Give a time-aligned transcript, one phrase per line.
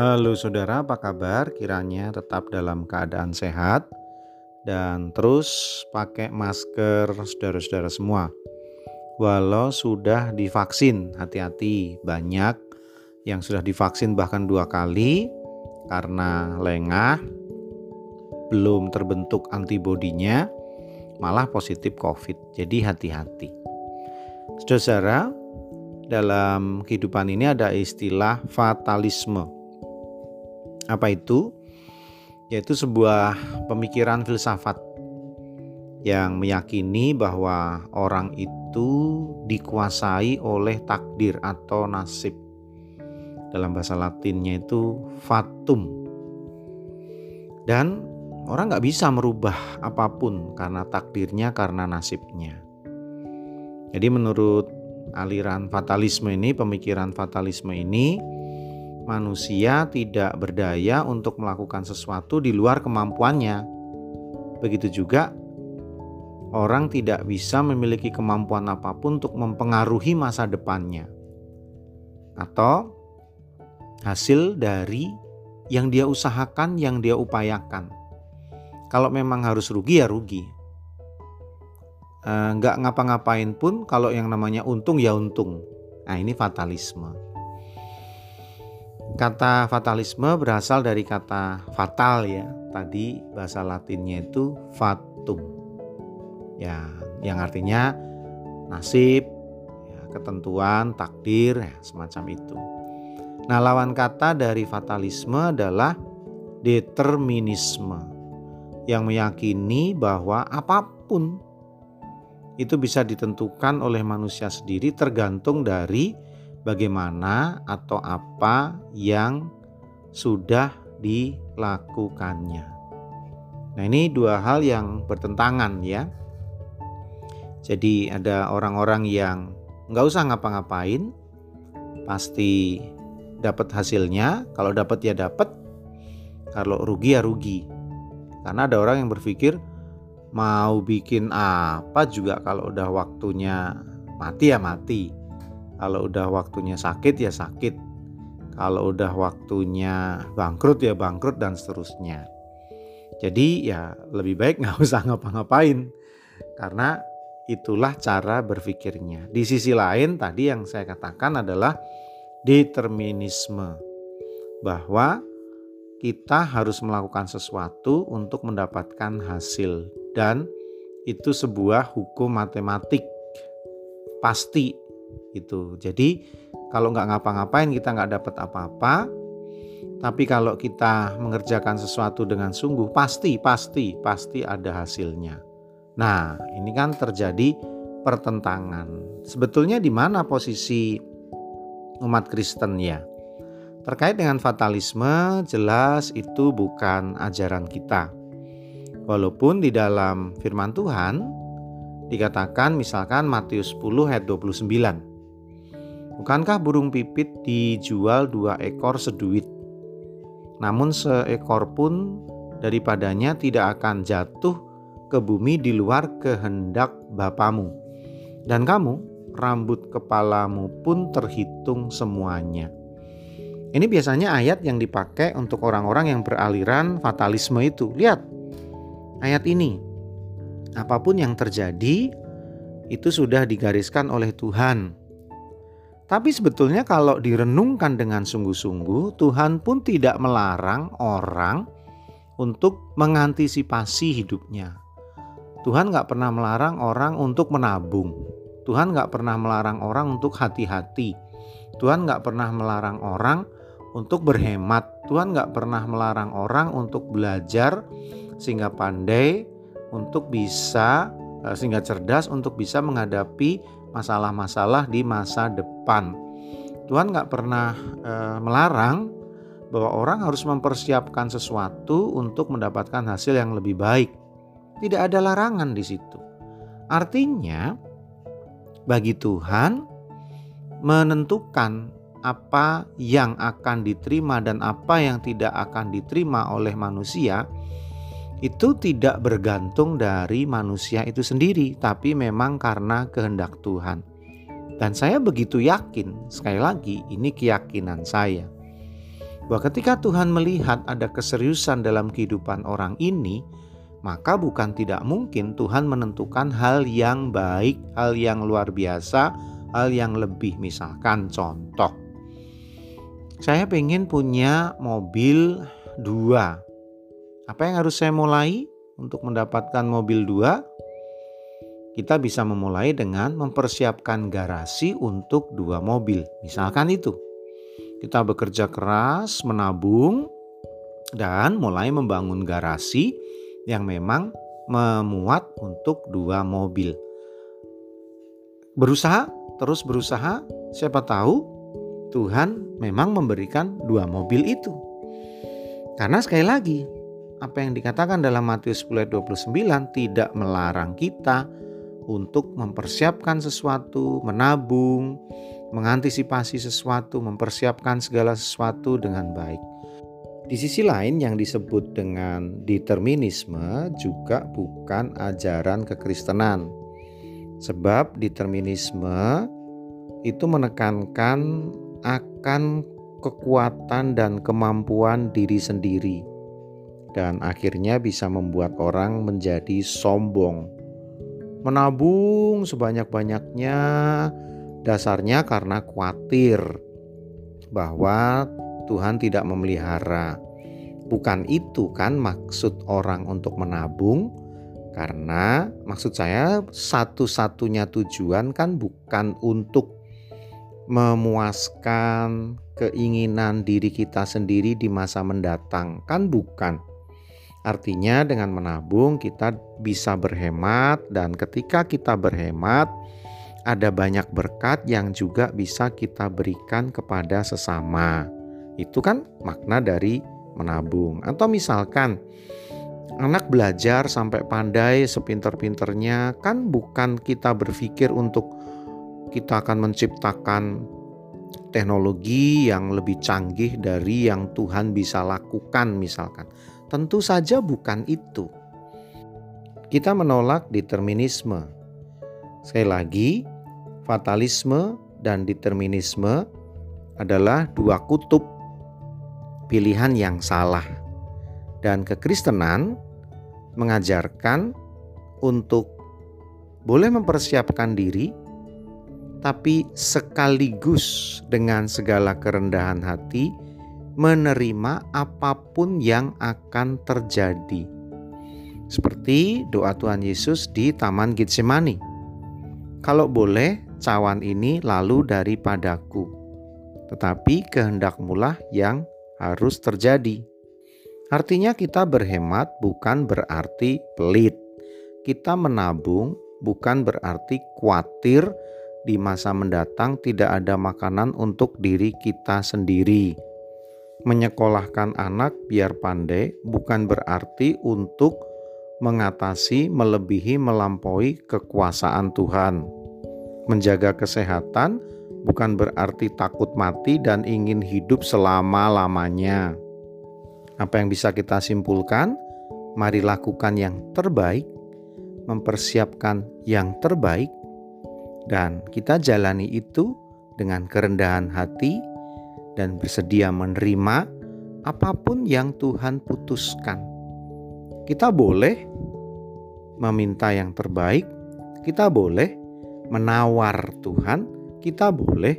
[0.00, 1.52] Halo saudara, apa kabar?
[1.52, 3.84] Kiranya tetap dalam keadaan sehat
[4.64, 8.32] dan terus pakai masker saudara-saudara semua.
[9.20, 12.56] Walau sudah divaksin, hati-hati banyak
[13.28, 15.28] yang sudah divaksin bahkan dua kali
[15.92, 17.20] karena lengah
[18.48, 20.48] belum terbentuk antibodinya
[21.20, 22.56] malah positif COVID.
[22.56, 23.52] Jadi hati-hati.
[24.64, 25.28] Saudara,
[26.08, 29.59] dalam kehidupan ini ada istilah fatalisme.
[30.86, 31.52] Apa itu?
[32.50, 33.36] Yaitu sebuah
[33.70, 34.80] pemikiran filsafat
[36.00, 38.90] yang meyakini bahwa orang itu
[39.44, 42.32] dikuasai oleh takdir atau nasib.
[43.50, 45.90] Dalam bahasa Latinnya itu fatum.
[47.68, 48.00] Dan
[48.48, 52.56] orang nggak bisa merubah apa pun karena takdirnya, karena nasibnya.
[53.90, 54.70] Jadi menurut
[55.18, 58.22] aliran fatalisme ini, pemikiran fatalisme ini,
[59.10, 63.66] manusia tidak berdaya untuk melakukan sesuatu di luar kemampuannya.
[64.62, 65.34] Begitu juga
[66.54, 71.10] orang tidak bisa memiliki kemampuan apa pun untuk mempengaruhi masa depannya.
[72.38, 72.94] Atau
[74.06, 75.10] hasil dari
[75.66, 77.90] yang dia usahakan, yang dia upayakan.
[78.86, 80.42] Kalau memang harus rugi ya rugi,
[82.20, 85.64] Eh, nggak ngapa-ngapain pun kalau yang namanya untung ya untung.
[86.04, 87.16] Nah ini fatalisme.
[89.18, 92.46] Kata fatalisme berasal dari kata fatal ya.
[92.70, 95.40] Tadi bahasa Latinnya itu fatum.
[96.60, 96.86] Ya,
[97.24, 97.96] yang artinya
[98.70, 99.26] nasib,
[99.90, 102.56] ya, ketentuan, takdir, ya, semacam itu.
[103.50, 105.96] Nah, lawan kata dari fatalisme adalah
[106.62, 107.98] determinisme
[108.86, 111.40] yang meyakini bahwa apa pun
[112.60, 116.12] itu bisa ditentukan oleh manusia sendiri tergantung dari
[116.64, 119.48] bagaimana atau apa yang
[120.10, 122.66] sudah dilakukannya.
[123.78, 126.10] Nah, ini dua hal yang bertentangan ya.
[127.62, 129.54] Jadi ada orang-orang yang
[129.88, 131.14] nggak usah ngapa-ngapain,
[132.04, 132.82] pasti
[133.38, 134.44] dapat hasilnya.
[134.52, 135.48] Kalau dapat ya dapat,
[136.50, 137.64] kalau rugi ya rugi.
[138.42, 139.60] Karena ada orang yang berpikir
[140.30, 143.76] mau bikin apa juga kalau udah waktunya
[144.18, 145.19] mati ya mati.
[145.80, 147.74] Kalau udah waktunya sakit ya sakit.
[148.60, 152.28] Kalau udah waktunya bangkrut ya bangkrut dan seterusnya.
[153.24, 155.88] Jadi ya lebih baik nggak usah ngapa-ngapain
[156.60, 157.00] karena
[157.48, 159.32] itulah cara berpikirnya.
[159.32, 161.72] Di sisi lain tadi yang saya katakan adalah
[162.44, 163.80] determinisme
[164.60, 165.24] bahwa
[166.00, 170.48] kita harus melakukan sesuatu untuk mendapatkan hasil dan
[171.04, 173.04] itu sebuah hukum matematik
[174.24, 174.72] pasti
[175.34, 175.76] itu.
[175.78, 176.24] Jadi
[176.70, 178.96] kalau nggak ngapa-ngapain kita nggak dapat apa-apa.
[180.00, 185.36] Tapi kalau kita mengerjakan sesuatu dengan sungguh pasti pasti pasti ada hasilnya.
[186.00, 187.52] Nah ini kan terjadi
[188.00, 188.88] pertentangan.
[189.28, 190.96] Sebetulnya di mana posisi
[192.00, 193.04] umat Kristen ya?
[193.80, 198.12] Terkait dengan fatalisme, jelas itu bukan ajaran kita.
[199.08, 201.14] Walaupun di dalam firman Tuhan
[202.10, 206.18] dikatakan misalkan Matius 10 ayat 29.
[206.20, 209.48] Bukankah burung pipit dijual dua ekor seduit?
[210.60, 212.20] Namun seekor pun
[212.60, 214.52] daripadanya tidak akan jatuh
[215.08, 217.72] ke bumi di luar kehendak Bapamu.
[218.44, 219.00] Dan kamu,
[219.32, 222.68] rambut kepalamu pun terhitung semuanya.
[223.70, 227.94] Ini biasanya ayat yang dipakai untuk orang-orang yang beraliran fatalisme itu.
[227.96, 228.20] Lihat,
[229.24, 229.89] ayat ini.
[230.78, 232.10] Apa pun yang terjadi
[232.90, 234.98] itu sudah digariskan oleh Tuhan.
[236.10, 241.70] Tapi sebetulnya kalau direnungkan dengan sungguh-sungguh, Tuhan pun tidak melarang orang
[242.42, 244.74] untuk mengantisipasi hidupnya.
[245.62, 248.10] Tuhan nggak pernah melarang orang untuk menabung.
[248.66, 251.14] Tuhan nggak pernah melarang orang untuk hati-hati.
[251.78, 253.46] Tuhan nggak pernah melarang orang
[253.94, 255.06] untuk berhemat.
[255.06, 257.86] Tuhan nggak pernah melarang orang untuk belajar
[258.40, 259.49] sehingga pandai
[259.90, 261.10] untuk bisa
[261.44, 266.14] eh, sehingga cerdas untuk bisa menghadapi masalah-masalah di masa depan.
[266.90, 267.70] Tuhan nggak pernah
[268.02, 269.10] e, melarang
[269.70, 274.10] bahwa orang harus mempersiapkan sesuatu untuk mendapatkan hasil yang lebih baik.
[274.82, 276.18] Tidak ada larangan di situ.
[276.90, 277.78] Artinya,
[278.90, 279.86] bagi Tuhan
[280.82, 281.94] menentukan
[282.26, 287.46] apa yang akan diterima dan apa yang tidak akan diterima oleh manusia
[288.40, 294.00] itu tidak bergantung dari manusia itu sendiri, tapi memang karena kehendak Tuhan.
[294.80, 298.48] Dan saya begitu yakin, sekali lagi, ini keyakinan saya
[299.50, 303.42] bahwa ketika Tuhan melihat ada keseriusan dalam kehidupan orang ini,
[304.06, 309.34] maka bukan tidak mungkin Tuhan menentukan hal yang baik, hal yang luar biasa,
[309.74, 310.54] hal yang lebih.
[310.62, 311.90] Misalkan contoh,
[313.42, 315.66] saya pengen punya mobil
[315.98, 316.62] dua.
[317.50, 318.62] Apa yang harus saya mulai
[318.94, 320.62] untuk mendapatkan mobil dua?
[321.98, 326.22] Kita bisa memulai dengan mempersiapkan garasi untuk dua mobil.
[326.46, 327.10] Misalkan itu.
[327.98, 330.30] Kita bekerja keras, menabung,
[331.10, 333.18] dan mulai membangun garasi
[333.66, 334.30] yang memang
[334.70, 336.94] memuat untuk dua mobil.
[338.78, 339.26] Berusaha,
[339.58, 341.42] terus berusaha, siapa tahu
[342.14, 344.70] Tuhan memang memberikan dua mobil itu.
[345.98, 346.99] Karena sekali lagi,
[347.40, 351.48] apa yang dikatakan dalam Matius 10 ayat 29 tidak melarang kita
[352.04, 355.16] untuk mempersiapkan sesuatu, menabung,
[355.72, 359.60] mengantisipasi sesuatu, mempersiapkan segala sesuatu dengan baik.
[360.50, 366.66] Di sisi lain yang disebut dengan determinisme juga bukan ajaran kekristenan.
[367.62, 369.46] Sebab determinisme
[370.26, 371.70] itu menekankan
[372.02, 372.82] akan
[373.22, 376.29] kekuatan dan kemampuan diri sendiri
[377.16, 380.70] dan akhirnya bisa membuat orang menjadi sombong.
[381.60, 383.78] Menabung sebanyak-banyaknya
[384.80, 386.60] Dasarnya karena khawatir
[387.68, 388.48] bahwa
[388.88, 390.40] Tuhan tidak memelihara.
[391.12, 394.32] Bukan itu kan maksud orang untuk menabung,
[394.96, 400.00] karena maksud saya satu-satunya tujuan kan bukan untuk
[400.88, 406.80] memuaskan keinginan diri kita sendiri di masa mendatang, kan bukan.
[407.60, 409.52] Artinya dengan menabung kita
[409.84, 412.88] bisa berhemat dan ketika kita berhemat
[413.68, 418.24] ada banyak berkat yang juga bisa kita berikan kepada sesama.
[418.80, 420.24] Itu kan makna dari
[420.56, 421.20] menabung.
[421.20, 422.16] Atau misalkan
[423.20, 428.48] anak belajar sampai pandai sepinter-pinternya kan bukan kita berpikir untuk
[429.36, 430.62] kita akan menciptakan
[431.70, 436.48] teknologi yang lebih canggih dari yang Tuhan bisa lakukan misalkan.
[436.90, 438.50] Tentu saja bukan itu.
[439.90, 441.80] Kita menolak determinisme
[442.60, 443.30] Sekali lagi,
[444.04, 446.44] fatalisme dan determinisme
[447.16, 448.44] adalah dua kutub
[449.72, 450.84] pilihan yang salah.
[451.80, 453.00] Dan kekristenan
[453.80, 454.76] mengajarkan
[455.40, 455.88] untuk
[456.84, 458.28] boleh mempersiapkan diri
[459.40, 463.48] tapi sekaligus dengan segala kerendahan hati
[464.20, 467.88] menerima apa pun yang akan terjadi.
[468.92, 472.10] Seperti doa Tuhan Yesus di Taman Getsemani
[473.00, 476.28] kalau boleh, cawan ini lalu daripadaku,
[477.08, 479.08] tetapi kehendakmulah yang
[479.40, 480.44] harus terjadi.
[481.32, 484.52] Artinya, kita berhemat bukan berarti pelit.
[485.24, 488.52] Kita menabung bukan berarti khawatir
[489.08, 493.49] di masa mendatang tidak ada makanan untuk diri kita sendiri.
[494.20, 498.36] Menyekolahkan anak biar pandai bukan berarti untuk
[499.00, 502.84] mengatasi, melebihi, melampaui kekuasaan Tuhan.
[503.64, 505.00] Menjaga kesehatan
[505.48, 509.72] bukan berarti takut mati dan ingin hidup selama-lamanya.
[510.76, 512.36] Apa yang bisa kita simpulkan?
[513.00, 514.68] Mari lakukan yang terbaik,
[515.48, 517.48] mempersiapkan yang terbaik,
[518.52, 520.12] dan kita jalani itu
[520.60, 522.09] dengan kerendahan hati
[522.74, 524.26] dan bersedia menerima
[524.86, 527.10] apa pun yang Tuhan putuskan
[528.10, 528.90] kita boleh
[530.02, 531.22] meminta yang terbaik,
[531.86, 532.58] kita boleh
[533.06, 534.50] menawar Tuhan,
[534.82, 535.54] kita boleh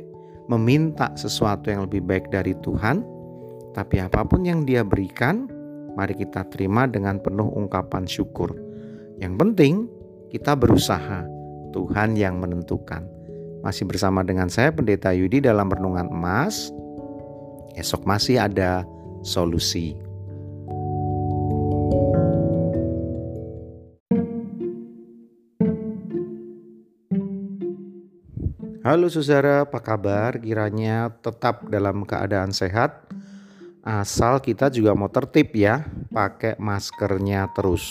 [0.52, 3.00] meminta sesuatu yang lebih baik dari Tuhan,
[3.72, 5.48] tapi apa pun yang Dia berikan,
[5.96, 8.52] mari kita terima dengan penuh ungkapan syukur.
[9.16, 9.74] Yang penting,
[10.28, 11.24] kita berusaha,
[11.72, 13.06] Tuhan yang menentukan.
[13.64, 16.74] Masih bersama dengan saya, Pendeta Yudi, dalam renungan emas.
[17.72, 18.84] Esok masih ada
[19.24, 19.96] solusi.
[28.82, 30.36] Halo saudara, apa kabar?
[30.42, 33.08] Kiranya tetap dalam keadaan sehat.
[33.80, 37.86] Asal kita juga mau tertib ya, pakai maskernya terus.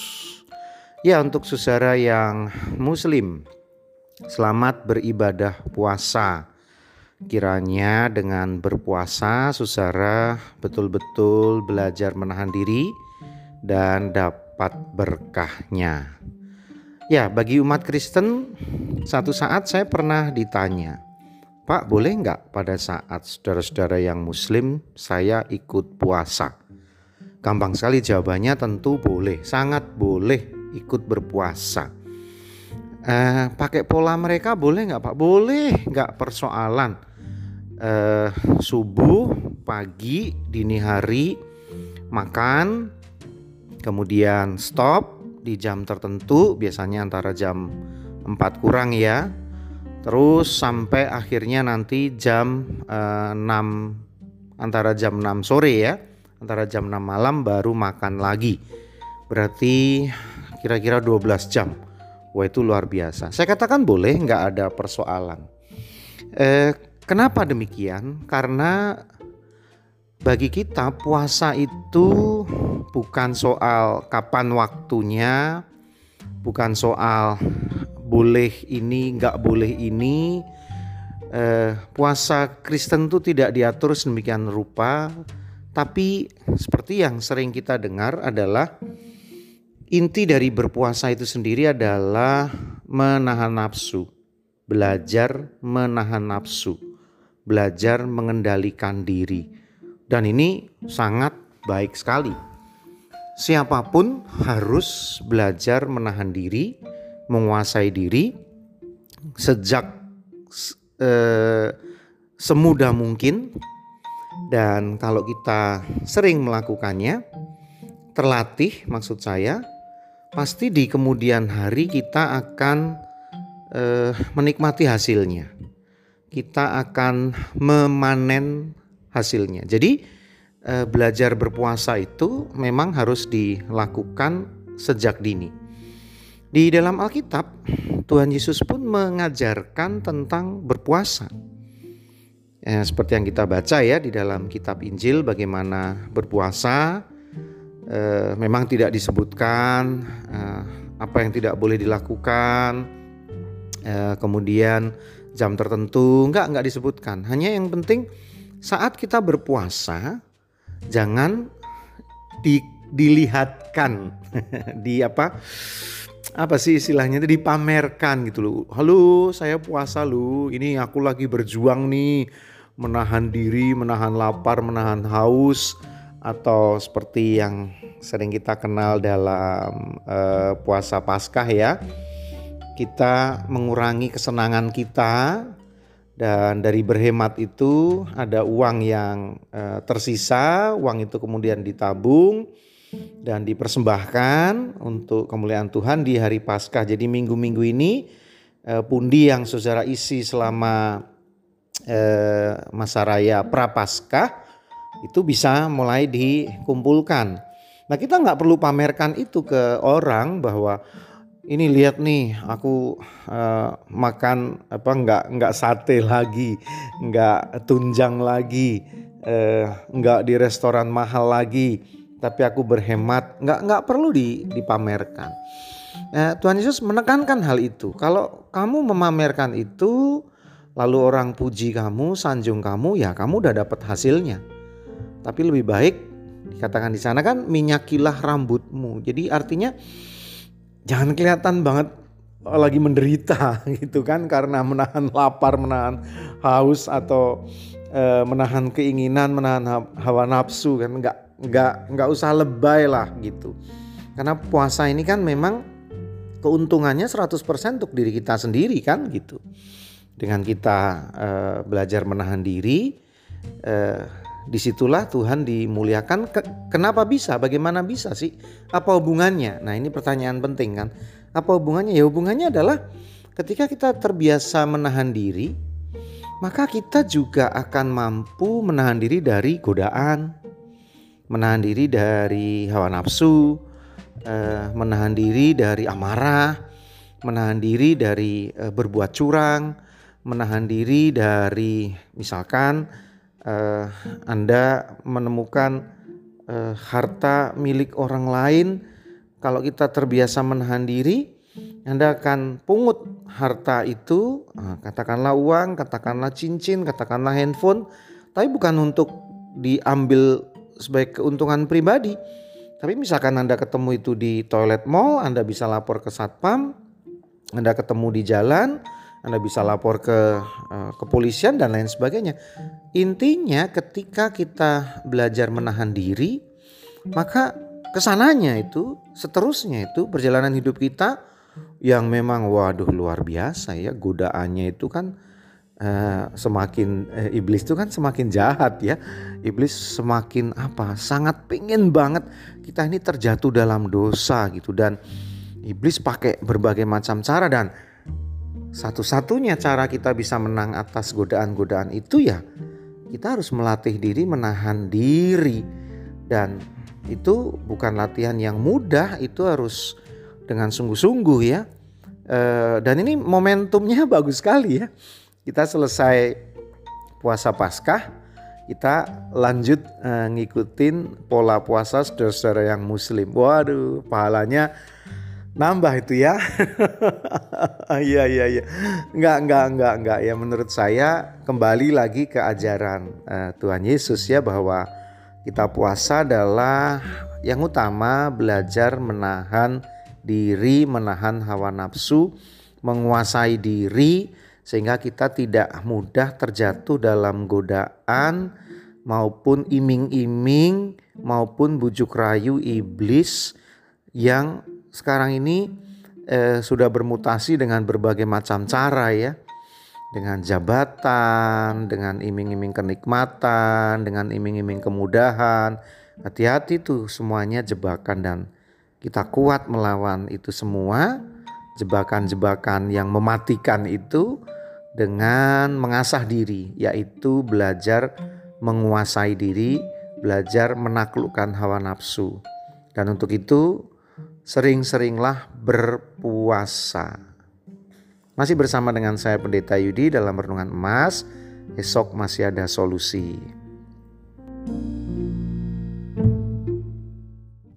[1.02, 3.48] Ya, untuk saudara yang muslim,
[4.30, 6.51] selamat beribadah puasa.
[7.30, 12.90] Kiranya dengan berpuasa saudara betul-betul belajar menahan diri
[13.62, 16.18] dan dapat berkahnya.
[17.12, 18.56] Ya, bagi umat Kristen,
[19.04, 21.04] satu saat saya pernah ditanya,
[21.68, 26.58] Pak boleh nggak pada saat saudara-saudara yang muslim saya ikut puasa?
[27.42, 31.90] Gampang sekali jawabannya tentu boleh, sangat boleh ikut berpuasa.
[33.02, 35.16] Eh, pakai pola mereka boleh nggak Pak?
[35.18, 37.11] Boleh, nggak persoalan.
[37.82, 38.30] Eh,
[38.62, 41.34] subuh, pagi, dini hari
[42.14, 42.94] makan,
[43.82, 47.74] kemudian stop di jam tertentu, biasanya antara jam
[48.22, 49.34] 4 kurang ya,
[50.02, 55.94] Terus sampai akhirnya nanti jam eh, 6 antara jam 6 sore ya,
[56.42, 58.58] antara jam 6 malam baru makan lagi.
[59.30, 60.06] Berarti
[60.66, 61.70] kira-kira 12 jam.
[62.34, 63.30] Wah itu luar biasa.
[63.30, 65.46] Saya katakan boleh, nggak ada persoalan.
[66.34, 66.72] Eh,
[67.06, 68.26] kenapa demikian?
[68.26, 68.98] Karena
[70.22, 72.42] bagi kita puasa itu
[72.94, 75.66] bukan soal kapan waktunya,
[76.46, 77.42] bukan soal
[78.06, 80.46] boleh ini nggak boleh ini.
[81.32, 85.08] Eh, puasa Kristen itu tidak diatur sedemikian rupa.
[85.72, 86.28] Tapi
[86.60, 88.76] seperti yang sering kita dengar adalah
[89.88, 92.52] inti dari berpuasa itu sendiri adalah
[92.84, 94.04] menahan nafsu
[94.68, 96.91] belajar menahan nafsu
[97.46, 99.50] belajar mengendalikan diri.
[100.06, 101.34] Dan ini sangat
[101.66, 102.34] baik sekali.
[103.40, 106.78] Siapa pun harus belajar menahan diri
[107.32, 108.36] menguasai diri
[109.40, 109.88] sejak
[111.00, 111.70] eh,
[112.36, 113.56] semudah mungkin.
[114.52, 117.24] Dan kalau kita sering melakukannya
[118.12, 119.64] terlatih maksud saya
[120.36, 123.00] pasti di kemudian hari kita akan
[123.72, 125.61] eh, menikmati hasilnya
[126.32, 128.72] kita akan memanen
[129.12, 130.02] hasilnya jadi
[130.64, 134.48] eh, belajar berpuasa itu memang harus dilakukan
[134.80, 135.62] sejak dini
[136.52, 137.64] di dalam Alkitab,
[138.12, 141.32] Tuhan Yesus pun mengajarkan tentang berpuasa.
[142.60, 147.08] Ya, seperti yang kita baca ya di dalam kitab Injil bagaimana berpuasa
[147.88, 149.82] eh, memang tidak disebutkan
[150.30, 150.62] eh,
[151.00, 152.86] apa yang tidak boleh dilakukan
[153.82, 154.94] eh, kemudian
[155.36, 158.08] jam tertentu enggak enggak disebutkan hanya yang penting
[158.62, 160.22] saat kita berpuasa
[160.92, 161.50] jangan
[162.44, 162.62] di,
[162.92, 164.12] dilihatkan
[164.86, 165.40] di apa
[166.32, 168.60] apa sih istilahnya itu dipamerkan gitu loh.
[168.72, 170.48] Halo, saya puasa lu.
[170.48, 172.32] Ini aku lagi berjuang nih
[172.80, 175.76] menahan diri, menahan lapar, menahan haus
[176.22, 181.72] atau seperti yang sering kita kenal dalam uh, puasa Paskah ya.
[182.82, 185.46] Kita mengurangi kesenangan kita
[186.18, 192.50] dan dari berhemat itu ada uang yang uh, tersisa, uang itu kemudian ditabung
[193.22, 196.82] dan dipersembahkan untuk kemuliaan Tuhan di hari Paskah.
[196.82, 198.10] Jadi minggu-minggu ini
[198.66, 201.06] eh, pundi yang saudara isi selama
[201.86, 204.42] eh, masa raya Prapaskah
[205.06, 207.38] itu bisa mulai dikumpulkan.
[207.88, 210.84] Nah kita nggak perlu pamerkan itu ke orang bahwa
[211.42, 216.54] ini lihat nih aku uh, makan apa nggak nggak sate lagi,
[217.02, 218.86] nggak tunjang lagi,
[219.26, 221.82] uh, di restoran mahal lagi
[222.22, 223.42] tapi aku berhemat.
[223.42, 225.30] Nggak nggak perlu di, dipamerkan.
[226.14, 227.92] Nah, Tuhan Yesus menekankan hal itu.
[227.98, 230.22] Kalau kamu memamerkan itu
[230.78, 234.40] lalu orang puji kamu sanjung kamu ya kamu udah dapat hasilnya.
[235.26, 235.96] Tapi lebih baik
[236.54, 239.02] dikatakan di sana kan minyakilah rambutmu.
[239.02, 239.74] Jadi artinya
[240.86, 241.94] jangan kelihatan banget
[242.42, 246.02] lagi menderita gitu kan karena menahan lapar menahan
[246.42, 247.46] haus atau
[247.94, 250.90] e, menahan keinginan menahan hawa nafsu kan.
[250.90, 253.54] Nggak nggak nggak usah lebay lah gitu.
[254.18, 255.64] Karena puasa ini kan memang
[256.42, 257.38] keuntungannya 100%
[257.78, 259.38] untuk diri kita sendiri kan gitu.
[260.18, 260.80] Dengan kita
[261.14, 262.94] uh, belajar menahan diri
[263.66, 264.02] uh,
[264.52, 266.28] di situlah Tuhan dimuliakan.
[266.28, 267.40] Ke, kenapa bisa?
[267.40, 268.36] Bagaimana bisa sih?
[268.76, 269.64] Apa hubungannya?
[269.64, 270.92] Nah ini pertanyaan penting kan?
[271.32, 271.96] Apa hubungannya?
[271.96, 272.92] Ya hubungannya adalah
[273.32, 275.56] ketika kita terbiasa menahan diri
[276.44, 280.42] maka kita juga akan mampu menahan diri dari godaan
[281.32, 283.56] menahan diri dari hawa nafsu,
[284.28, 286.52] eh, menahan diri dari amarah,
[287.24, 289.72] menahan diri dari eh, berbuat curang,
[290.28, 291.88] menahan diri dari
[292.20, 292.84] misalkan
[293.46, 293.86] eh,
[294.26, 295.86] Anda menemukan
[296.46, 298.68] eh, harta milik orang lain,
[299.42, 301.42] kalau kita terbiasa menahan diri,
[301.82, 307.90] anda akan pungut harta itu, nah, katakanlah uang, katakanlah cincin, katakanlah handphone,
[308.38, 309.10] tapi bukan untuk
[309.58, 310.46] diambil
[310.78, 312.14] sebagai keuntungan pribadi.
[312.78, 316.78] Tapi misalkan Anda ketemu itu di toilet mall, Anda bisa lapor ke satpam,
[317.54, 318.78] Anda ketemu di jalan,
[319.22, 322.34] Anda bisa lapor ke uh, kepolisian dan lain sebagainya.
[322.98, 326.42] Intinya ketika kita belajar menahan diri,
[327.14, 327.54] maka
[327.94, 331.22] ke sananya itu seterusnya itu perjalanan hidup kita
[331.84, 333.94] yang memang waduh luar biasa ya.
[333.94, 335.14] Godaannya itu kan
[335.78, 338.98] uh, semakin uh, iblis itu kan semakin jahat ya.
[339.46, 342.26] Iblis semakin apa sangat pengen banget
[342.66, 344.74] kita ini terjatuh dalam dosa gitu.
[344.74, 344.98] Dan
[345.62, 347.91] iblis pakai berbagai macam cara dan
[348.72, 352.40] satu-satunya cara kita bisa menang atas godaan-godaan itu ya
[353.12, 355.60] kita harus melatih diri menahan diri.
[356.32, 356.64] Dan
[357.12, 360.00] itu bukan latihan yang mudah itu harus
[360.48, 361.68] dengan sungguh-sungguh ya.
[362.24, 362.40] E,
[362.80, 364.88] dan ini momentumnya bagus sekali ya.
[365.44, 366.40] Kita selesai
[367.20, 368.24] puasa paskah
[368.72, 373.28] kita lanjut e, ngikutin pola puasa saudara-saudara yang muslim.
[373.28, 374.72] Waduh pahalanya
[375.56, 376.36] nambah itu ya.
[377.92, 378.64] Iya iya iya.
[379.12, 384.40] Enggak enggak enggak enggak ya menurut saya kembali lagi ke ajaran uh, Tuhan Yesus ya
[384.40, 384.88] bahwa
[385.44, 387.04] kita puasa adalah
[387.44, 389.84] yang utama belajar menahan
[390.24, 392.32] diri, menahan hawa nafsu,
[392.80, 394.32] menguasai diri
[394.64, 398.56] sehingga kita tidak mudah terjatuh dalam godaan
[399.04, 403.58] maupun iming-iming maupun bujuk rayu iblis
[404.14, 405.72] yang sekarang ini
[406.28, 409.34] eh, sudah bermutasi dengan berbagai macam cara ya.
[410.12, 415.80] Dengan jabatan, dengan iming-iming kenikmatan, dengan iming-iming kemudahan.
[416.20, 418.40] Hati-hati tuh semuanya jebakan dan
[419.00, 421.24] kita kuat melawan itu semua.
[421.80, 424.44] Jebakan-jebakan yang mematikan itu
[424.92, 428.12] dengan mengasah diri, yaitu belajar
[428.60, 429.80] menguasai diri,
[430.20, 432.44] belajar menaklukkan hawa nafsu.
[432.92, 433.88] Dan untuk itu
[434.46, 437.20] sering-seringlah berpuasa.
[438.38, 441.28] Masih bersama dengan saya Pendeta Yudi dalam Renungan Emas,
[441.78, 443.38] esok masih ada solusi.
[444.62, 445.01] thank you